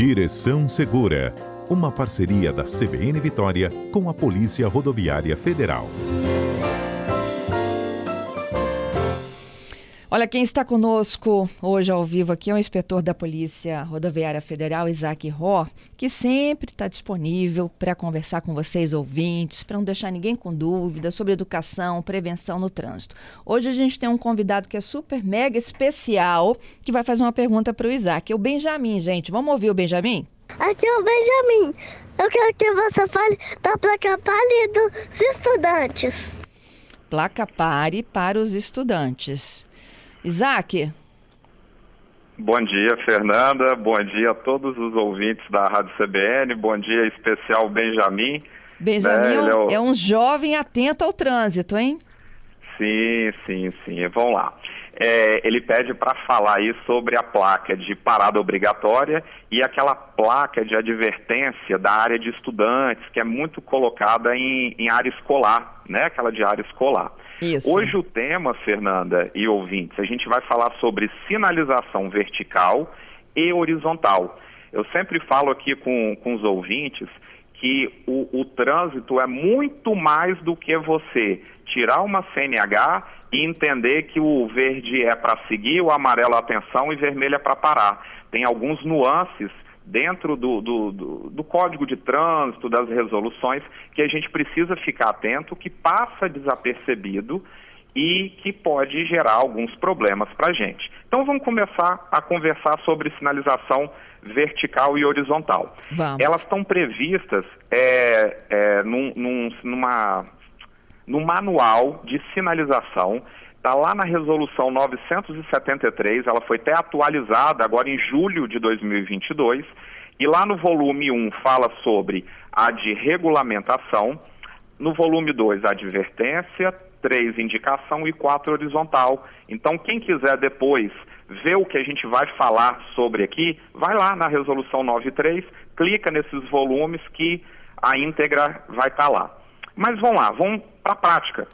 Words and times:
Direção 0.00 0.66
Segura, 0.66 1.34
uma 1.68 1.92
parceria 1.92 2.50
da 2.50 2.64
CBN 2.64 3.20
Vitória 3.20 3.70
com 3.92 4.08
a 4.08 4.14
Polícia 4.14 4.66
Rodoviária 4.66 5.36
Federal. 5.36 5.90
Olha, 10.20 10.28
quem 10.28 10.42
está 10.42 10.62
conosco 10.66 11.48
hoje 11.62 11.90
ao 11.90 12.04
vivo 12.04 12.30
aqui 12.30 12.50
é 12.50 12.54
o 12.54 12.58
inspetor 12.58 13.00
da 13.00 13.14
Polícia 13.14 13.82
Rodoviária 13.84 14.42
Federal, 14.42 14.86
Isaac 14.86 15.26
Ró, 15.30 15.66
que 15.96 16.10
sempre 16.10 16.70
está 16.70 16.88
disponível 16.88 17.70
para 17.78 17.94
conversar 17.94 18.42
com 18.42 18.52
vocês, 18.52 18.92
ouvintes, 18.92 19.62
para 19.62 19.78
não 19.78 19.82
deixar 19.82 20.10
ninguém 20.10 20.36
com 20.36 20.52
dúvida 20.52 21.10
sobre 21.10 21.32
educação, 21.32 22.02
prevenção 22.02 22.58
no 22.58 22.68
trânsito. 22.68 23.16
Hoje 23.46 23.70
a 23.70 23.72
gente 23.72 23.98
tem 23.98 24.10
um 24.10 24.18
convidado 24.18 24.68
que 24.68 24.76
é 24.76 24.80
super 24.82 25.24
mega 25.24 25.56
especial, 25.56 26.54
que 26.84 26.92
vai 26.92 27.02
fazer 27.02 27.22
uma 27.22 27.32
pergunta 27.32 27.72
para 27.72 27.88
o 27.88 27.90
Isaac. 27.90 28.30
É 28.30 28.34
o 28.34 28.38
Benjamin, 28.38 29.00
gente. 29.00 29.30
Vamos 29.30 29.50
ouvir 29.50 29.70
o 29.70 29.74
Benjamin? 29.74 30.26
Aqui 30.58 30.86
é 30.86 30.98
o 30.98 31.02
Benjamin. 31.02 31.74
Eu 32.18 32.28
quero 32.28 32.54
que 32.56 32.70
você 32.72 33.06
fale 33.06 33.38
da 33.62 33.78
placa 33.78 34.18
pare 34.18 34.68
dos 34.68 35.18
estudantes. 35.18 36.30
Placa 37.08 37.46
pare 37.46 38.02
para 38.02 38.38
os 38.38 38.52
estudantes. 38.52 39.66
Isaac. 40.24 40.92
Bom 42.38 42.58
dia, 42.64 42.96
Fernanda. 43.04 43.74
Bom 43.76 44.02
dia 44.02 44.30
a 44.30 44.34
todos 44.34 44.76
os 44.78 44.94
ouvintes 44.94 45.44
da 45.50 45.64
Rádio 45.64 45.92
CBN. 45.96 46.54
Bom 46.54 46.78
dia 46.78 47.06
especial, 47.08 47.68
Benjamin. 47.68 48.42
Benjamin 48.78 49.36
né? 49.36 49.50
é, 49.50 49.56
um, 49.56 49.70
é 49.70 49.80
um 49.80 49.94
jovem 49.94 50.56
atento 50.56 51.04
ao 51.04 51.12
trânsito, 51.12 51.76
hein? 51.76 51.98
Sim, 52.78 53.30
sim, 53.44 53.72
sim. 53.84 54.08
Vamos 54.08 54.32
lá. 54.32 54.54
É, 55.02 55.40
ele 55.48 55.62
pede 55.62 55.94
para 55.94 56.14
falar 56.26 56.58
aí 56.58 56.74
sobre 56.84 57.18
a 57.18 57.22
placa 57.22 57.74
de 57.74 57.94
parada 57.94 58.38
obrigatória 58.38 59.24
e 59.50 59.62
aquela 59.62 59.94
placa 59.94 60.62
de 60.62 60.76
advertência 60.76 61.78
da 61.78 61.90
área 61.90 62.18
de 62.18 62.28
estudantes, 62.28 63.02
que 63.10 63.18
é 63.18 63.24
muito 63.24 63.62
colocada 63.62 64.36
em, 64.36 64.74
em 64.78 64.90
área 64.90 65.08
escolar, 65.08 65.80
né? 65.88 66.02
Aquela 66.04 66.30
de 66.30 66.44
área 66.44 66.60
escolar. 66.60 67.10
Isso. 67.40 67.74
Hoje 67.74 67.96
o 67.96 68.02
tema, 68.02 68.52
Fernanda 68.52 69.30
e 69.34 69.48
ouvintes, 69.48 69.98
a 69.98 70.04
gente 70.04 70.28
vai 70.28 70.42
falar 70.42 70.70
sobre 70.80 71.10
sinalização 71.26 72.10
vertical 72.10 72.94
e 73.34 73.54
horizontal. 73.54 74.38
Eu 74.70 74.84
sempre 74.90 75.18
falo 75.20 75.50
aqui 75.50 75.74
com, 75.76 76.14
com 76.22 76.34
os 76.34 76.44
ouvintes 76.44 77.08
que 77.54 78.02
o, 78.06 78.40
o 78.40 78.44
trânsito 78.44 79.18
é 79.18 79.26
muito 79.26 79.94
mais 79.94 80.36
do 80.42 80.54
que 80.54 80.76
você 80.76 81.42
tirar 81.64 82.02
uma 82.02 82.22
CNH 82.34 83.19
e 83.32 83.44
entender 83.44 84.04
que 84.04 84.18
o 84.18 84.48
verde 84.48 85.04
é 85.04 85.14
para 85.14 85.38
seguir, 85.46 85.80
o 85.80 85.90
amarelo 85.90 86.34
atenção 86.34 86.92
e 86.92 86.96
vermelho 86.96 87.36
é 87.36 87.38
para 87.38 87.56
parar. 87.56 88.04
Tem 88.30 88.44
alguns 88.44 88.84
nuances 88.84 89.50
dentro 89.84 90.36
do, 90.36 90.60
do, 90.60 90.92
do, 90.92 91.30
do, 91.30 91.44
código 91.44 91.86
de 91.86 91.96
trânsito, 91.96 92.68
das 92.68 92.88
resoluções, 92.88 93.62
que 93.92 94.02
a 94.02 94.08
gente 94.08 94.30
precisa 94.30 94.76
ficar 94.76 95.10
atento, 95.10 95.56
que 95.56 95.70
passa 95.70 96.28
desapercebido 96.28 97.42
e 97.94 98.30
que 98.42 98.52
pode 98.52 99.04
gerar 99.06 99.34
alguns 99.34 99.74
problemas 99.76 100.28
para 100.34 100.50
a 100.50 100.52
gente. 100.52 100.90
Então 101.08 101.24
vamos 101.24 101.42
começar 101.42 102.08
a 102.10 102.20
conversar 102.20 102.78
sobre 102.84 103.10
sinalização 103.18 103.90
vertical 104.22 104.96
e 104.96 105.04
horizontal. 105.04 105.76
Vamos. 105.92 106.20
Elas 106.20 106.40
estão 106.42 106.62
previstas 106.62 107.44
é, 107.70 108.36
é, 108.48 108.82
num, 108.84 109.12
num, 109.16 109.50
numa, 109.64 110.26
no 111.06 111.20
manual 111.20 112.02
de 112.04 112.20
sinalização. 112.34 113.22
Está 113.56 113.74
lá 113.74 113.94
na 113.94 114.04
resolução 114.04 114.70
973, 114.70 116.26
ela 116.26 116.40
foi 116.40 116.56
até 116.56 116.72
atualizada 116.72 117.62
agora 117.64 117.90
em 117.90 117.98
julho 117.98 118.48
de 118.48 118.58
2022, 118.58 119.66
e 120.18 120.26
lá 120.26 120.46
no 120.46 120.56
volume 120.56 121.10
1 121.10 121.30
fala 121.42 121.70
sobre 121.82 122.24
a 122.52 122.70
de 122.70 122.94
regulamentação, 122.94 124.18
no 124.78 124.94
volume 124.94 125.32
2 125.32 125.64
advertência, 125.64 126.72
3 127.02 127.38
indicação. 127.38 128.06
E 128.06 128.12
4 128.12 128.52
horizontal. 128.52 129.26
Então 129.48 129.76
quem 129.78 130.00
quiser 130.00 130.36
depois 130.36 130.90
ver 131.44 131.56
o 131.56 131.64
que 131.64 131.78
a 131.78 131.82
gente 131.82 132.06
vai 132.06 132.26
falar 132.36 132.80
sobre 132.94 133.22
aqui, 133.22 133.58
vai 133.72 133.94
lá 133.94 134.16
na 134.16 134.28
resolução 134.28 134.82
93, 134.82 135.44
clica 135.76 136.10
nesses 136.10 136.48
volumes 136.50 137.00
que 137.14 137.42
a 137.80 137.96
íntegra 137.96 138.64
vai 138.68 138.88
estar 138.88 139.04
tá 139.04 139.08
lá. 139.08 139.39
Mas 139.74 139.98
vamos 140.00 140.20
lá, 140.20 140.30
vamos 140.30 140.62
para 140.82 140.92
a 140.92 140.96
prática. 140.96 141.48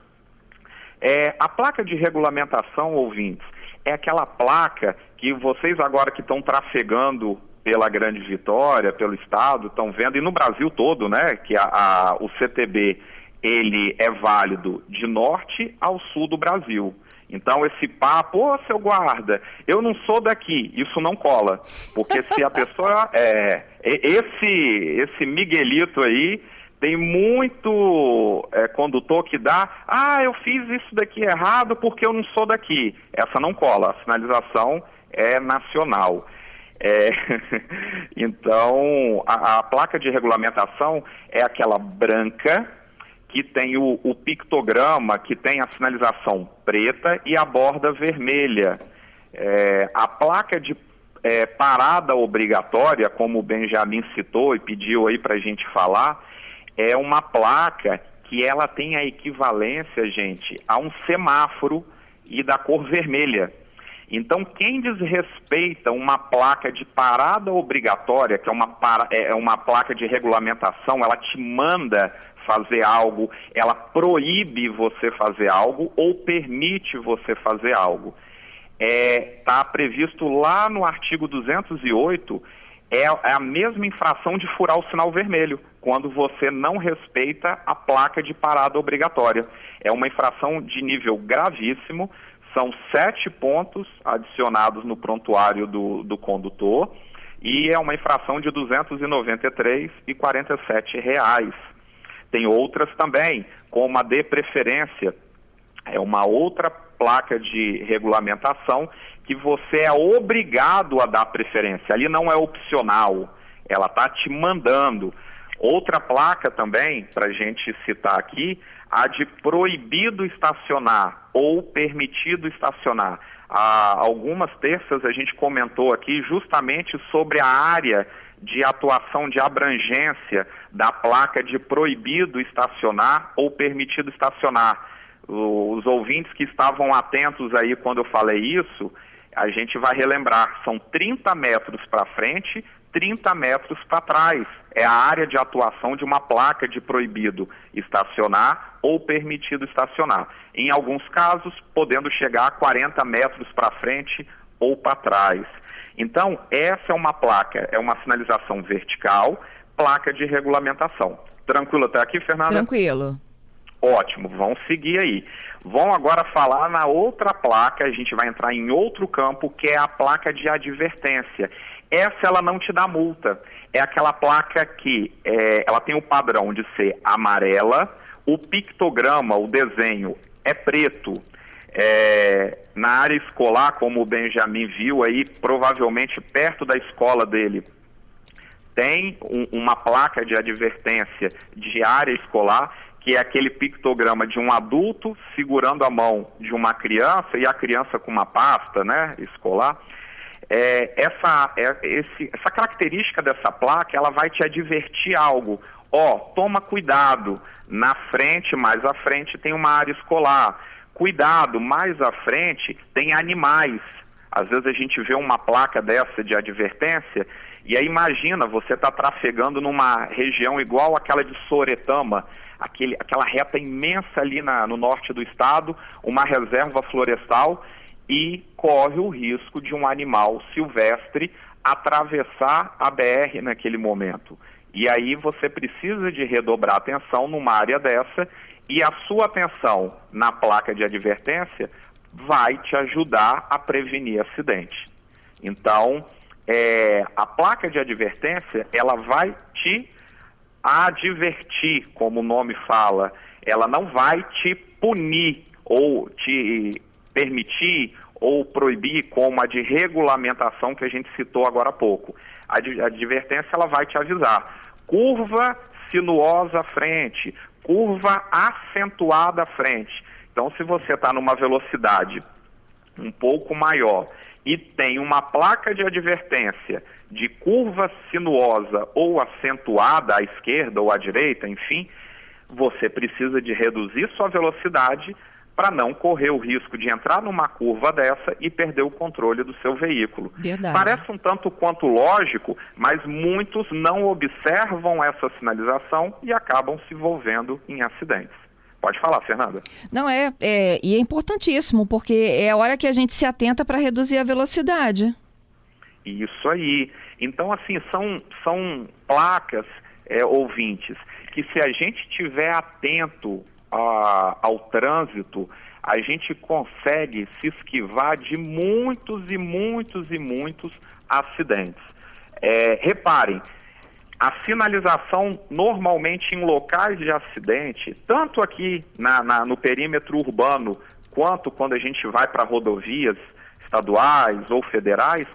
É, 1.01 1.35
a 1.39 1.49
placa 1.49 1.85
de 1.85 1.95
regulamentação, 1.95 2.95
ouvintes, 2.95 3.47
é 3.85 3.93
aquela 3.93 4.27
placa 4.27 4.97
que 5.17 5.33
vocês 5.33 5.79
agora 5.79 6.11
que 6.11 6.21
estão 6.21 6.43
trafegando 6.43 7.39
pela 7.63 7.89
Grande 7.89 8.21
Vitória, 8.21 8.93
pelo 8.93 9.15
Estado, 9.15 9.67
estão 9.67 9.91
vendo, 9.91 10.17
e 10.17 10.21
no 10.21 10.33
Brasil 10.33 10.71
todo, 10.71 11.09
né, 11.09 11.37
que 11.37 11.57
a, 11.57 11.65
a, 11.65 12.17
o 12.21 12.29
CTB 12.39 13.01
ele 13.43 13.95
é 13.99 14.11
válido 14.11 14.83
de 14.89 15.07
norte 15.07 15.75
ao 15.81 16.01
sul 16.13 16.29
do 16.29 16.37
Brasil. 16.37 16.95
Então 17.29 17.67
esse 17.67 17.89
papo, 17.89 18.39
ô 18.39 18.59
seu 18.67 18.79
guarda, 18.79 19.41
eu 19.67 19.83
não 19.83 19.95
sou 20.07 20.21
daqui, 20.21 20.73
isso 20.77 21.01
não 21.01 21.17
cola. 21.17 21.61
Porque 21.95 22.23
se 22.23 22.45
a 22.45 22.51
pessoa 22.51 23.11
é 23.13 23.63
esse 23.83 24.47
esse 24.47 25.27
Miguelito 25.27 26.05
aí, 26.07 26.41
tem 26.81 26.97
muito 26.97 28.47
é, 28.53 28.69
condutor 28.69 29.25
que 29.25 29.39
dá, 29.39 29.69
ah, 29.89 30.23
eu 30.23 30.35
fiz 30.35 30.69
isso 30.69 30.95
daqui 30.95 31.23
errado 31.23 31.75
porque 31.77 32.07
eu 32.07 32.13
não 32.13 32.25
sou 32.25 32.47
daqui. 32.47 32.95
Essa 33.13 33.41
não 33.41 33.55
cola, 33.55 33.91
a 33.91 34.05
sinalização 34.05 34.83
é 35.11 35.41
nacional. 35.41 36.27
É, 36.79 37.09
então, 38.17 39.25
a, 39.27 39.59
a, 39.59 39.63
placa 39.63 39.99
de 39.99 40.11
regulamentação 40.11 41.03
é 41.31 41.43
aquela 41.43 41.79
branca 41.79 42.71
que 43.29 43.43
tem 43.43 43.77
o, 43.77 43.99
o, 44.03 44.15
pictograma, 44.15 45.19
que 45.19 45.35
tem 45.35 45.61
a 45.61 45.69
sinalização 45.69 46.49
preta 46.65 47.21
e 47.25 47.37
a 47.37 47.45
borda 47.45 47.93
vermelha. 47.93 48.79
É, 49.33 49.91
a 49.95 50.07
placa 50.07 50.61
de 50.61 50.77
é, 51.23 51.45
parada 51.45 52.15
obrigatória, 52.15 53.09
como 53.09 53.39
o 53.39 53.43
Benjamin 53.43 54.05
citou 54.15 54.55
e 54.55 54.61
pediu 54.61 55.09
aí 55.09 55.19
para 55.19 55.37
a 55.37 55.41
gente 55.41 55.67
falar, 55.71 56.23
é 56.77 56.97
uma 56.97 57.23
placa 57.23 58.01
que 58.25 58.45
ela 58.45 58.67
tem 58.67 58.97
a 58.97 59.05
equivalência, 59.05 60.11
gente, 60.11 60.61
a 60.67 60.79
um 60.79 60.91
semáforo 61.07 61.85
e 62.25 62.43
da 62.43 62.59
cor 62.59 62.85
vermelha. 62.85 63.53
Então, 64.11 64.45
quem 64.45 64.81
desrespeita 64.81 65.91
uma 65.91 66.17
placa 66.17 66.71
de 66.71 66.85
parada 66.85 67.53
obrigatória, 67.53 68.39
que 68.39 68.49
é 68.49 68.53
uma, 68.53 68.69
para, 68.69 69.09
é, 69.11 69.33
é 69.33 69.35
uma 69.35 69.57
placa 69.57 69.95
de 69.95 70.07
regulamentação, 70.07 70.99
ela 71.03 71.17
te 71.17 71.39
manda 71.39 72.15
fazer 72.47 72.85
algo, 72.85 73.29
ela 73.53 73.75
proíbe 73.75 74.69
você 74.69 75.11
fazer 75.13 75.51
algo 75.51 75.93
ou 75.97 76.15
permite 76.15 76.97
você 76.99 77.35
fazer 77.37 77.77
algo. 77.77 78.15
Está 78.79 78.95
é, 78.95 79.21
tá 79.45 79.65
previsto 79.65 80.29
lá 80.29 80.69
no 80.69 80.85
artigo 80.85 81.27
208 81.27 82.43
é, 82.91 83.03
é 83.03 83.33
a 83.33 83.41
mesma 83.41 83.87
infração 83.87 84.39
de 84.39 84.47
furar 84.57 84.79
o 84.79 84.89
sinal 84.91 85.11
vermelho, 85.11 85.59
quando 85.81 86.09
você 86.11 86.51
não 86.51 86.77
respeita 86.77 87.59
a 87.67 87.75
placa 87.75 88.23
de 88.23 88.33
parada 88.33 88.79
obrigatória. 88.79 89.47
É 89.83 89.91
uma 89.91 90.07
infração 90.07 90.63
de 90.63 90.83
nível 90.83 91.17
gravíssimo, 91.17 92.11
são 92.57 92.73
sete 92.95 93.29
pontos 93.29 93.87
adicionados 94.05 94.85
no 94.85 94.97
prontuário 94.97 95.67
do, 95.67 96.03
do 96.03 96.17
condutor 96.17 96.91
e 97.43 97.71
é 97.75 97.79
uma 97.79 97.95
infração 97.95 98.41
de 98.41 98.51
293,47 98.51 101.01
reais. 101.01 101.53
Tem 102.31 102.47
outras 102.47 102.89
também, 102.97 103.45
como 103.71 103.99
a 103.99 104.03
de 104.03 104.23
preferência, 104.23 105.15
é 105.85 106.01
uma 106.01 106.25
outra 106.25 106.71
placa 106.71 107.39
de 107.39 107.85
regulamentação 107.87 108.89
que 109.27 109.35
você 109.35 109.83
é 109.83 109.93
obrigado 109.93 111.01
a 111.01 111.07
dar 111.07 111.27
preferência. 111.27 111.87
Ali 111.93 112.09
não 112.09 112.31
é 112.31 112.37
opcional, 112.37 113.37
ela 113.69 113.87
está 113.87 114.09
te 114.09 114.31
mandando. 114.31 115.13
Outra 115.59 115.99
placa 115.99 116.51
também, 116.51 117.05
para 117.15 117.29
a 117.29 117.33
gente 117.33 117.75
citar 117.85 118.19
aqui, 118.19 118.61
a 118.91 119.09
de 119.09 119.27
proibido 119.43 120.25
estacionar 120.25 121.29
ou 121.33 121.63
permitido 121.63 122.47
estacionar. 122.47 123.19
Há 123.49 123.99
algumas 123.99 124.51
terças 124.59 125.05
a 125.05 125.13
gente 125.13 125.35
comentou 125.35 125.93
aqui 125.93 126.23
justamente 126.23 127.01
sobre 127.11 127.41
a 127.41 127.47
área 127.47 128.07
de 128.43 128.65
atuação 128.65 129.29
de 129.29 129.41
abrangência 129.41 130.47
da 130.71 130.93
placa 130.93 131.43
de 131.43 131.59
proibido 131.59 132.41
estacionar 132.41 133.33
ou 133.37 133.51
permitido 133.51 134.11
estacionar. 134.11 134.79
Os 135.27 135.85
ouvintes 135.87 136.33
que 136.35 136.45
estavam 136.45 136.93
atentos 136.95 137.53
aí 137.55 137.75
quando 137.77 137.99
eu 137.99 138.05
falei 138.05 138.39
isso, 138.39 138.93
a 139.37 139.51
gente 139.51 139.77
vai 139.77 139.95
relembrar, 139.95 140.63
são 140.65 140.79
30 140.79 141.35
metros 141.35 141.85
para 141.91 142.07
frente, 142.07 142.65
30 142.91 143.35
metros 143.35 143.79
para 143.85 144.01
trás. 144.01 144.47
É 144.75 144.83
a 144.83 144.91
área 144.91 145.27
de 145.27 145.37
atuação 145.37 145.95
de 145.95 146.03
uma 146.05 146.19
placa 146.19 146.67
de 146.67 146.81
proibido 146.81 147.47
estacionar 147.75 148.79
ou 148.81 148.99
permitido 148.99 149.67
estacionar. 149.67 150.27
Em 150.55 150.71
alguns 150.71 151.07
casos, 151.11 151.53
podendo 151.75 152.11
chegar 152.11 152.47
a 152.47 152.51
40 152.51 153.05
metros 153.05 153.47
para 153.53 153.71
frente 153.73 154.27
ou 154.59 154.75
para 154.75 154.97
trás. 154.97 155.47
Então, 155.99 156.39
essa 156.51 156.85
é 156.89 156.95
uma 156.95 157.13
placa, 157.13 157.69
é 157.71 157.79
uma 157.79 157.97
sinalização 158.03 158.63
vertical, 158.63 159.39
placa 159.77 160.15
de 160.15 160.25
regulamentação. 160.25 161.19
Tranquilo 161.47 161.85
até 161.85 162.01
aqui, 162.01 162.21
Fernanda? 162.21 162.53
Tranquilo. 162.53 163.21
Ótimo, 163.95 164.29
vamos 164.29 164.59
seguir 164.67 164.99
aí. 165.01 165.25
Vão 165.65 165.95
agora 165.95 166.25
falar 166.33 166.69
na 166.69 166.87
outra 166.87 167.33
placa, 167.33 167.87
a 167.87 167.91
gente 167.91 168.17
vai 168.17 168.27
entrar 168.27 168.53
em 168.53 168.69
outro 168.69 169.07
campo, 169.07 169.49
que 169.49 169.69
é 169.69 169.79
a 169.79 169.87
placa 169.87 170.33
de 170.33 170.49
advertência. 170.49 171.49
Essa 171.89 172.27
ela 172.27 172.43
não 172.43 172.59
te 172.59 172.73
dá 172.73 172.89
multa. 172.89 173.41
É 173.73 173.79
aquela 173.79 174.13
placa 174.13 174.67
que 174.67 175.13
é, 175.25 175.65
ela 175.69 175.81
tem 175.81 175.95
o 175.95 176.03
padrão 176.03 176.53
de 176.53 176.67
ser 176.75 176.99
amarela, 177.05 177.89
o 178.27 178.37
pictograma, 178.37 179.37
o 179.37 179.47
desenho, 179.47 180.17
é 180.45 180.53
preto. 180.53 181.13
É, 181.73 182.59
na 182.75 182.89
área 182.89 183.17
escolar, 183.17 183.73
como 183.73 184.03
o 184.03 184.07
Benjamin 184.07 184.67
viu 184.67 185.05
aí, 185.05 185.25
provavelmente 185.41 186.21
perto 186.21 186.65
da 186.65 186.77
escola 186.77 187.25
dele, 187.25 187.63
tem 188.75 189.17
um, 189.25 189.61
uma 189.61 189.77
placa 189.77 190.25
de 190.25 190.37
advertência 190.37 191.29
de 191.55 191.85
área 191.85 192.13
escolar 192.13 192.86
que 193.07 193.15
é 193.15 193.21
aquele 193.21 193.51
pictograma 193.51 194.27
de 194.27 194.37
um 194.37 194.51
adulto 194.51 195.17
segurando 195.37 195.85
a 195.85 195.91
mão 195.91 196.27
de 196.41 196.53
uma 196.53 196.75
criança 196.75 197.39
e 197.39 197.47
a 197.47 197.55
criança 197.55 198.01
com 198.01 198.11
uma 198.11 198.27
pasta, 198.27 198.83
né, 198.83 199.13
escolar. 199.19 199.79
É, 200.51 200.93
essa, 201.01 201.53
é, 201.57 201.77
esse, 201.85 202.29
essa 202.35 202.51
característica 202.51 203.23
dessa 203.23 203.53
placa, 203.53 203.97
ela 203.97 204.11
vai 204.11 204.29
te 204.29 204.45
advertir 204.45 205.17
algo. 205.17 205.63
Ó, 205.93 206.17
oh, 206.17 206.19
toma 206.35 206.61
cuidado, 206.61 207.41
na 207.69 207.95
frente, 208.11 208.57
mais 208.57 208.85
à 208.85 208.93
frente, 208.95 209.39
tem 209.39 209.53
uma 209.53 209.71
área 209.71 209.93
escolar. 209.93 210.59
Cuidado, 210.93 211.61
mais 211.61 212.01
à 212.01 212.11
frente 212.11 212.77
tem 212.93 213.15
animais. 213.15 213.81
Às 214.33 214.49
vezes 214.49 214.67
a 214.67 214.73
gente 214.73 215.01
vê 215.03 215.15
uma 215.15 215.39
placa 215.39 215.81
dessa 215.81 216.25
de 216.25 216.37
advertência 216.37 217.25
e 217.65 217.77
aí 217.77 217.85
imagina, 217.85 218.47
você 218.47 218.75
está 218.75 218.91
trafegando 218.91 219.61
numa 219.61 220.07
região 220.07 220.61
igual 220.61 220.97
aquela 220.97 221.25
de 221.25 221.37
Soretama, 221.49 222.25
aquele, 222.59 222.95
aquela 222.99 223.25
reta 223.25 223.59
imensa 223.59 224.21
ali 224.21 224.43
na, 224.43 224.67
no 224.67 224.77
norte 224.77 225.13
do 225.13 225.23
estado, 225.23 225.77
uma 226.03 226.25
reserva 226.25 226.83
florestal, 226.83 227.65
e 228.09 228.45
corre 228.57 228.99
o 228.99 229.09
risco 229.09 229.61
de 229.61 229.75
um 229.75 229.87
animal 229.87 230.41
silvestre 230.55 231.33
atravessar 231.63 232.77
a 232.79 232.91
BR 232.91 233.43
naquele 233.43 233.77
momento. 233.77 234.39
E 234.73 234.89
aí 234.89 235.17
você 235.17 235.49
precisa 235.49 236.13
de 236.13 236.25
redobrar 236.25 236.77
atenção 236.77 237.27
numa 237.27 237.53
área 237.53 237.79
dessa 237.79 238.29
e 238.69 238.83
a 238.83 238.91
sua 239.09 239.27
atenção 239.27 239.97
na 240.13 240.31
placa 240.31 240.75
de 240.75 240.85
advertência 240.85 241.71
vai 242.13 242.57
te 242.59 242.77
ajudar 242.77 243.47
a 243.51 243.59
prevenir 243.59 244.21
acidente. 244.21 244.77
Então, 245.43 246.05
é, 246.47 247.05
a 247.17 247.27
placa 247.27 247.69
de 247.69 247.79
advertência 247.79 248.67
ela 248.73 248.97
vai 248.97 249.35
te 249.55 249.89
advertir, 250.67 251.89
como 251.95 252.21
o 252.21 252.25
nome 252.25 252.55
fala, 252.67 253.13
ela 253.45 253.69
não 253.69 253.87
vai 253.87 254.23
te 254.43 254.55
punir 254.55 255.45
ou 255.65 256.11
te 256.11 256.73
permitir 257.15 257.95
ou 258.21 258.45
proibir, 258.45 259.09
como 259.11 259.43
a 259.43 259.47
de 259.47 259.61
regulamentação 259.63 260.75
que 260.75 260.85
a 260.85 260.89
gente 260.89 261.09
citou 261.15 261.47
agora 261.47 261.69
há 261.69 261.73
pouco. 261.73 262.15
A, 262.49 262.57
advertência 262.57 263.51
ela 263.53 263.67
vai 263.67 263.87
te 263.87 263.97
avisar. 263.97 264.73
Curva 264.87 265.57
sinuosa 265.91 266.63
frente, 266.65 267.35
curva 267.63 268.25
acentuada 268.33 269.47
frente. 269.47 270.05
Então, 270.33 270.51
se 270.57 270.63
você 270.63 270.95
está 270.95 271.13
numa 271.13 271.35
velocidade 271.35 272.23
um 272.99 273.13
pouco 273.13 273.55
maior 273.55 274.09
e 274.45 274.57
tem 274.57 274.99
uma 274.99 275.21
placa 275.21 275.75
de 275.75 275.83
advertência 275.83 276.83
de 277.11 277.29
curva 277.29 277.91
sinuosa 278.11 278.89
ou 278.95 279.21
acentuada 279.21 280.17
à 280.17 280.23
esquerda 280.23 280.81
ou 280.81 280.91
à 280.91 280.97
direita, 280.97 281.49
enfim, 281.49 281.89
você 282.49 282.89
precisa 282.89 283.41
de 283.41 283.53
reduzir 283.53 284.09
sua 284.17 284.29
velocidade 284.29 285.15
para 285.57 285.71
não 285.71 285.95
correr 285.95 286.31
o 286.31 286.37
risco 286.37 286.77
de 286.77 286.93
entrar 286.93 287.23
numa 287.23 287.49
curva 287.49 287.91
dessa 287.91 288.37
e 288.41 288.51
perder 288.51 288.83
o 288.83 288.91
controle 288.91 289.43
do 289.43 289.55
seu 289.63 289.75
veículo. 289.75 290.31
Verdade. 290.37 290.77
Parece 290.77 291.11
um 291.11 291.17
tanto 291.17 291.51
quanto 291.51 291.87
lógico, 291.87 292.57
mas 292.77 293.03
muitos 293.07 293.67
não 293.73 294.05
observam 294.05 295.03
essa 295.03 295.31
sinalização 295.39 296.15
e 296.23 296.31
acabam 296.31 296.79
se 296.87 296.95
envolvendo 296.95 297.59
em 297.67 297.81
acidentes. 297.81 298.37
Pode 298.83 299.01
falar, 299.01 299.23
Fernanda. 299.23 299.63
Não, 299.91 300.07
é, 300.07 300.33
é, 300.39 300.79
e 300.83 300.95
é 300.95 300.99
importantíssimo, 300.99 301.87
porque 301.87 302.13
é 302.39 302.51
a 302.51 302.57
hora 302.57 302.77
que 302.77 302.87
a 302.87 302.93
gente 302.93 303.15
se 303.15 303.25
atenta 303.25 303.65
para 303.65 303.79
reduzir 303.79 304.19
a 304.19 304.25
velocidade. 304.25 305.15
Isso 306.07 306.49
aí. 306.49 306.91
Então, 307.21 307.53
assim, 307.53 307.81
são, 307.91 308.23
são 308.45 308.87
placas, 309.07 309.67
é, 310.09 310.25
ouvintes, 310.25 310.97
que 311.33 311.43
se 311.53 311.59
a 311.59 311.69
gente 311.73 312.09
tiver 312.11 312.55
atento 312.55 313.45
a, 313.71 314.39
ao 314.41 314.59
trânsito, 314.71 315.51
a 315.83 315.99
gente 316.01 316.35
consegue 316.35 317.29
se 317.41 317.49
esquivar 317.49 318.17
de 318.17 318.37
muitos 318.37 319.31
e 319.31 319.37
muitos 319.37 320.11
e 320.11 320.19
muitos 320.19 320.73
acidentes. 321.09 321.83
É, 322.41 322.79
reparem, 322.83 323.43
a 324.19 324.33
sinalização 324.45 325.39
normalmente 325.51 326.35
em 326.35 326.45
locais 326.45 326.99
de 326.99 327.11
acidente, 327.11 327.95
tanto 328.07 328.41
aqui 328.41 328.83
na, 328.99 329.23
na, 329.23 329.45
no 329.45 329.57
perímetro 329.57 330.17
urbano, 330.17 330.77
quanto 331.11 331.51
quando 331.51 331.75
a 331.75 331.79
gente 331.79 332.07
vai 332.07 332.27
para 332.27 332.45
rodovias 332.45 333.17
estaduais 333.63 334.51
ou 334.51 334.63
federais, 334.63 335.27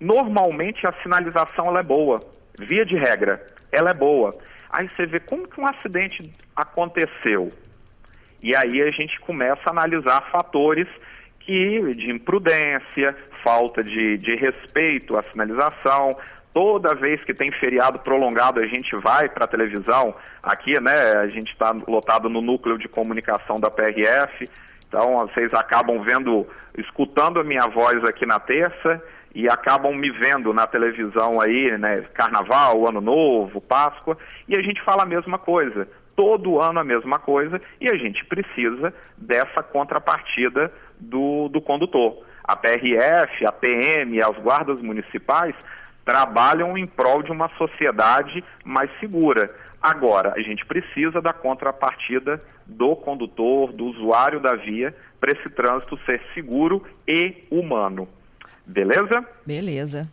normalmente 0.00 0.86
a 0.86 0.92
sinalização 1.02 1.66
ela 1.66 1.80
é 1.80 1.84
boa, 1.84 2.20
via 2.58 2.84
de 2.84 2.96
regra, 2.96 3.44
ela 3.70 3.90
é 3.90 3.94
boa. 3.94 4.36
Aí 4.70 4.88
você 4.88 5.06
vê 5.06 5.20
como 5.20 5.46
que 5.46 5.60
um 5.60 5.66
acidente 5.66 6.32
aconteceu. 6.56 7.52
E 8.42 8.56
aí 8.56 8.80
a 8.82 8.90
gente 8.90 9.20
começa 9.20 9.60
a 9.66 9.70
analisar 9.70 10.30
fatores 10.30 10.88
que 11.40 11.94
de 11.94 12.10
imprudência, 12.10 13.16
falta 13.44 13.82
de, 13.82 14.16
de 14.18 14.34
respeito 14.36 15.16
à 15.16 15.22
sinalização, 15.24 16.16
Toda 16.52 16.96
vez 16.96 17.22
que 17.22 17.32
tem 17.32 17.52
feriado 17.52 18.00
prolongado, 18.00 18.58
a 18.58 18.66
gente 18.66 18.96
vai 18.96 19.28
para 19.28 19.44
a 19.44 19.48
televisão. 19.48 20.14
Aqui, 20.42 20.80
né, 20.80 21.12
a 21.18 21.28
gente 21.28 21.52
está 21.52 21.72
lotado 21.86 22.28
no 22.28 22.40
núcleo 22.40 22.76
de 22.76 22.88
comunicação 22.88 23.60
da 23.60 23.70
PRF. 23.70 24.48
Então, 24.88 25.18
vocês 25.18 25.54
acabam 25.54 26.02
vendo, 26.02 26.44
escutando 26.76 27.38
a 27.38 27.44
minha 27.44 27.68
voz 27.68 28.02
aqui 28.02 28.26
na 28.26 28.40
terça 28.40 29.00
e 29.34 29.48
acabam 29.48 29.94
me 29.94 30.10
vendo 30.10 30.52
na 30.52 30.66
televisão 30.66 31.40
aí, 31.40 31.76
né, 31.78 32.02
Carnaval, 32.14 32.88
Ano 32.88 33.00
Novo, 33.00 33.60
Páscoa, 33.60 34.16
e 34.48 34.58
a 34.58 34.62
gente 34.62 34.82
fala 34.82 35.02
a 35.04 35.06
mesma 35.06 35.38
coisa. 35.38 35.88
Todo 36.16 36.60
ano 36.60 36.80
a 36.80 36.84
mesma 36.84 37.18
coisa 37.18 37.60
e 37.80 37.88
a 37.88 37.96
gente 37.96 38.24
precisa 38.26 38.92
dessa 39.16 39.62
contrapartida 39.62 40.72
do, 40.98 41.48
do 41.48 41.60
condutor. 41.60 42.24
A 42.44 42.56
PRF, 42.56 43.46
a 43.46 43.52
PM, 43.52 44.20
as 44.22 44.36
guardas 44.38 44.80
municipais 44.82 45.54
trabalham 46.04 46.76
em 46.76 46.86
prol 46.86 47.22
de 47.22 47.30
uma 47.30 47.48
sociedade 47.56 48.44
mais 48.64 48.90
segura. 48.98 49.54
Agora, 49.80 50.34
a 50.36 50.40
gente 50.40 50.66
precisa 50.66 51.22
da 51.22 51.32
contrapartida 51.32 52.42
do 52.66 52.94
condutor, 52.96 53.72
do 53.72 53.86
usuário 53.86 54.40
da 54.40 54.54
via, 54.54 54.94
para 55.18 55.32
esse 55.32 55.48
trânsito 55.50 55.98
ser 56.04 56.20
seguro 56.34 56.84
e 57.08 57.44
humano. 57.50 58.08
Beleza? 58.66 59.24
Beleza. 59.46 60.08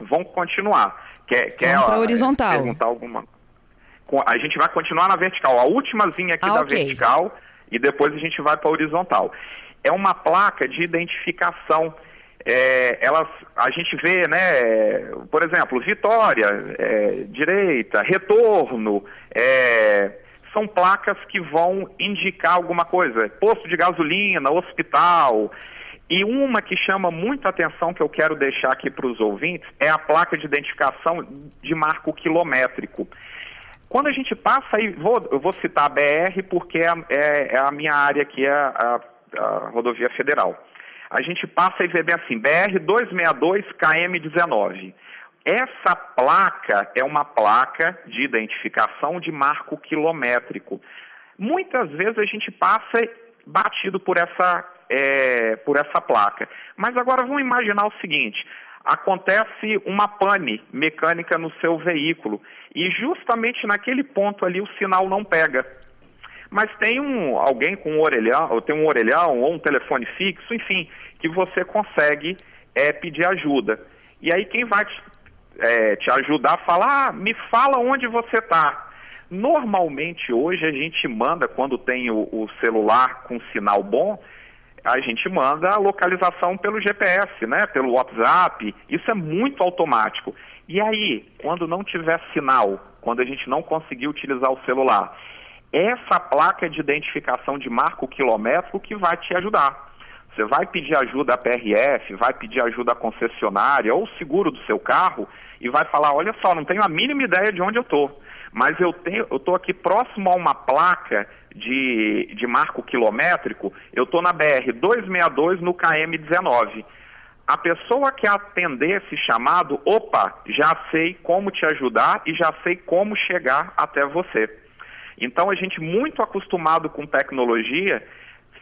Vamos 0.00 0.28
continuar. 0.32 1.20
Quer, 1.26 1.50
quer 1.56 1.74
Vamos 1.74 1.86
para 1.86 1.98
horizontal. 1.98 2.52
perguntar 2.52 2.86
alguma 2.86 3.24
A 4.26 4.38
gente 4.38 4.56
vai 4.56 4.68
continuar 4.68 5.08
na 5.08 5.16
vertical. 5.16 5.58
A 5.58 5.64
últimazinha 5.64 6.34
aqui 6.34 6.48
ah, 6.48 6.54
da 6.54 6.60
okay. 6.62 6.84
vertical 6.84 7.36
e 7.70 7.78
depois 7.78 8.14
a 8.14 8.18
gente 8.18 8.40
vai 8.40 8.56
para 8.56 8.68
a 8.68 8.72
horizontal. 8.72 9.32
É 9.84 9.92
uma 9.92 10.14
placa 10.14 10.66
de 10.68 10.82
identificação 10.82 11.94
é, 12.44 12.98
elas, 13.06 13.28
a 13.56 13.70
gente 13.70 13.94
vê, 13.96 14.26
né, 14.26 15.12
por 15.30 15.44
exemplo, 15.44 15.80
vitória, 15.80 16.46
é, 16.78 17.24
direita, 17.28 18.02
retorno, 18.02 19.04
é, 19.34 20.12
são 20.52 20.66
placas 20.66 21.18
que 21.26 21.40
vão 21.40 21.90
indicar 21.98 22.54
alguma 22.54 22.86
coisa, 22.86 23.28
posto 23.40 23.68
de 23.68 23.76
gasolina, 23.76 24.50
hospital. 24.50 25.52
E 26.10 26.24
uma 26.24 26.62
que 26.62 26.76
chama 26.76 27.10
muita 27.10 27.50
atenção, 27.50 27.92
que 27.92 28.02
eu 28.02 28.08
quero 28.08 28.34
deixar 28.34 28.72
aqui 28.72 28.90
para 28.90 29.06
os 29.06 29.20
ouvintes, 29.20 29.68
é 29.78 29.88
a 29.88 29.98
placa 29.98 30.36
de 30.36 30.46
identificação 30.46 31.26
de 31.62 31.74
marco 31.74 32.12
quilométrico. 32.12 33.06
Quando 33.88 34.06
a 34.06 34.12
gente 34.12 34.34
passa 34.34 34.76
aí, 34.76 34.90
vou, 34.90 35.28
eu 35.30 35.38
vou 35.38 35.52
citar 35.54 35.86
a 35.86 35.88
BR 35.88 36.42
porque 36.48 36.78
é, 36.78 36.92
é, 37.10 37.56
é 37.56 37.58
a 37.58 37.70
minha 37.70 37.94
área 37.94 38.22
aqui, 38.22 38.44
é 38.44 38.50
a, 38.50 39.00
a 39.36 39.70
rodovia 39.70 40.08
federal 40.16 40.58
a 41.10 41.22
gente 41.22 41.46
passa 41.46 41.84
e 41.84 41.88
vê 41.88 42.02
bem 42.02 42.14
assim, 42.14 42.38
BR 42.38 42.78
262 42.80 43.64
KM19. 43.82 44.92
Essa 45.44 45.96
placa 45.96 46.90
é 46.94 47.02
uma 47.02 47.24
placa 47.24 47.98
de 48.06 48.22
identificação 48.22 49.18
de 49.18 49.32
marco 49.32 49.78
quilométrico. 49.78 50.80
Muitas 51.38 51.90
vezes 51.90 52.18
a 52.18 52.26
gente 52.26 52.50
passa 52.50 53.08
batido 53.46 53.98
por 53.98 54.18
essa, 54.18 54.64
é, 54.88 55.56
por 55.56 55.76
essa 55.76 56.00
placa. 56.00 56.48
Mas 56.76 56.96
agora 56.96 57.26
vamos 57.26 57.40
imaginar 57.40 57.86
o 57.86 58.00
seguinte: 58.00 58.44
acontece 58.84 59.80
uma 59.84 60.08
pane 60.08 60.62
mecânica 60.72 61.36
no 61.38 61.52
seu 61.60 61.78
veículo 61.78 62.40
e 62.74 62.90
justamente 62.90 63.66
naquele 63.66 64.02
ponto 64.02 64.44
ali 64.44 64.60
o 64.60 64.68
sinal 64.78 65.08
não 65.08 65.24
pega. 65.24 65.66
Mas 66.50 66.70
tem 66.78 66.98
um, 66.98 67.36
alguém 67.36 67.76
com 67.76 67.92
um 67.92 68.00
orelhão, 68.00 68.50
ou 68.50 68.62
tem 68.62 68.74
um 68.74 68.86
orelhão 68.86 69.40
ou 69.40 69.52
um 69.52 69.58
telefone 69.58 70.06
fixo, 70.16 70.54
enfim, 70.54 70.88
que 71.18 71.28
você 71.28 71.62
consegue 71.64 72.36
é, 72.74 72.92
pedir 72.92 73.26
ajuda. 73.26 73.78
E 74.22 74.34
aí 74.34 74.46
quem 74.46 74.64
vai 74.64 74.84
te, 74.84 75.02
é, 75.58 75.96
te 75.96 76.10
ajudar 76.10 76.54
a 76.54 76.64
falar, 76.64 77.08
ah, 77.08 77.12
me 77.12 77.34
fala 77.50 77.78
onde 77.78 78.06
você 78.06 78.36
está. 78.36 78.86
Normalmente 79.30 80.32
hoje 80.32 80.64
a 80.64 80.70
gente 80.70 81.06
manda, 81.06 81.46
quando 81.46 81.76
tem 81.76 82.10
o, 82.10 82.20
o 82.32 82.48
celular 82.64 83.24
com 83.24 83.38
sinal 83.52 83.82
bom, 83.82 84.18
a 84.96 85.00
gente 85.00 85.28
manda 85.28 85.68
a 85.68 85.78
localização 85.78 86.56
pelo 86.56 86.80
GPS, 86.80 87.46
né, 87.46 87.66
pelo 87.66 87.92
WhatsApp. 87.92 88.74
Isso 88.88 89.10
é 89.10 89.14
muito 89.14 89.62
automático. 89.62 90.34
E 90.68 90.80
aí, 90.80 91.26
quando 91.40 91.66
não 91.66 91.82
tiver 91.82 92.20
sinal, 92.32 92.78
quando 93.00 93.20
a 93.20 93.24
gente 93.24 93.48
não 93.48 93.62
conseguir 93.62 94.08
utilizar 94.08 94.50
o 94.50 94.60
celular, 94.64 95.16
essa 95.72 96.20
placa 96.20 96.68
de 96.68 96.80
identificação 96.80 97.58
de 97.58 97.68
marco 97.68 98.08
quilométrico 98.08 98.80
que 98.80 98.94
vai 98.94 99.16
te 99.16 99.34
ajudar. 99.36 99.88
Você 100.34 100.44
vai 100.44 100.66
pedir 100.66 100.96
ajuda 100.96 101.34
à 101.34 101.38
PRF, 101.38 102.14
vai 102.14 102.32
pedir 102.32 102.62
ajuda 102.64 102.92
à 102.92 102.94
concessionária 102.94 103.94
ou 103.94 104.06
seguro 104.18 104.50
do 104.50 104.64
seu 104.66 104.78
carro 104.78 105.28
e 105.60 105.68
vai 105.68 105.84
falar: 105.86 106.14
olha 106.14 106.34
só, 106.44 106.54
não 106.54 106.64
tenho 106.64 106.82
a 106.82 106.88
mínima 106.88 107.24
ideia 107.24 107.52
de 107.52 107.60
onde 107.60 107.78
eu 107.78 107.82
estou, 107.82 108.20
mas 108.52 108.78
eu 108.80 108.94
estou 109.36 109.54
aqui 109.54 109.74
próximo 109.74 110.30
a 110.30 110.36
uma 110.36 110.54
placa 110.54 111.28
de, 111.54 112.34
de 112.34 112.46
marco 112.46 112.82
quilométrico, 112.82 113.72
eu 113.92 114.04
estou 114.04 114.22
na 114.22 114.32
BR 114.32 114.72
262 114.72 115.60
no 115.60 115.74
KM 115.74 116.16
19. 116.16 116.84
A 117.46 117.56
pessoa 117.56 118.12
que 118.12 118.28
atender 118.28 119.02
esse 119.02 119.16
chamado, 119.24 119.80
opa, 119.84 120.42
já 120.46 120.76
sei 120.90 121.14
como 121.22 121.50
te 121.50 121.64
ajudar 121.64 122.20
e 122.26 122.34
já 122.34 122.52
sei 122.62 122.76
como 122.76 123.16
chegar 123.16 123.72
até 123.76 124.04
você. 124.04 124.48
Então 125.18 125.50
a 125.50 125.54
gente 125.54 125.80
muito 125.80 126.22
acostumado 126.22 126.90
com 126.90 127.06
tecnologia, 127.06 128.06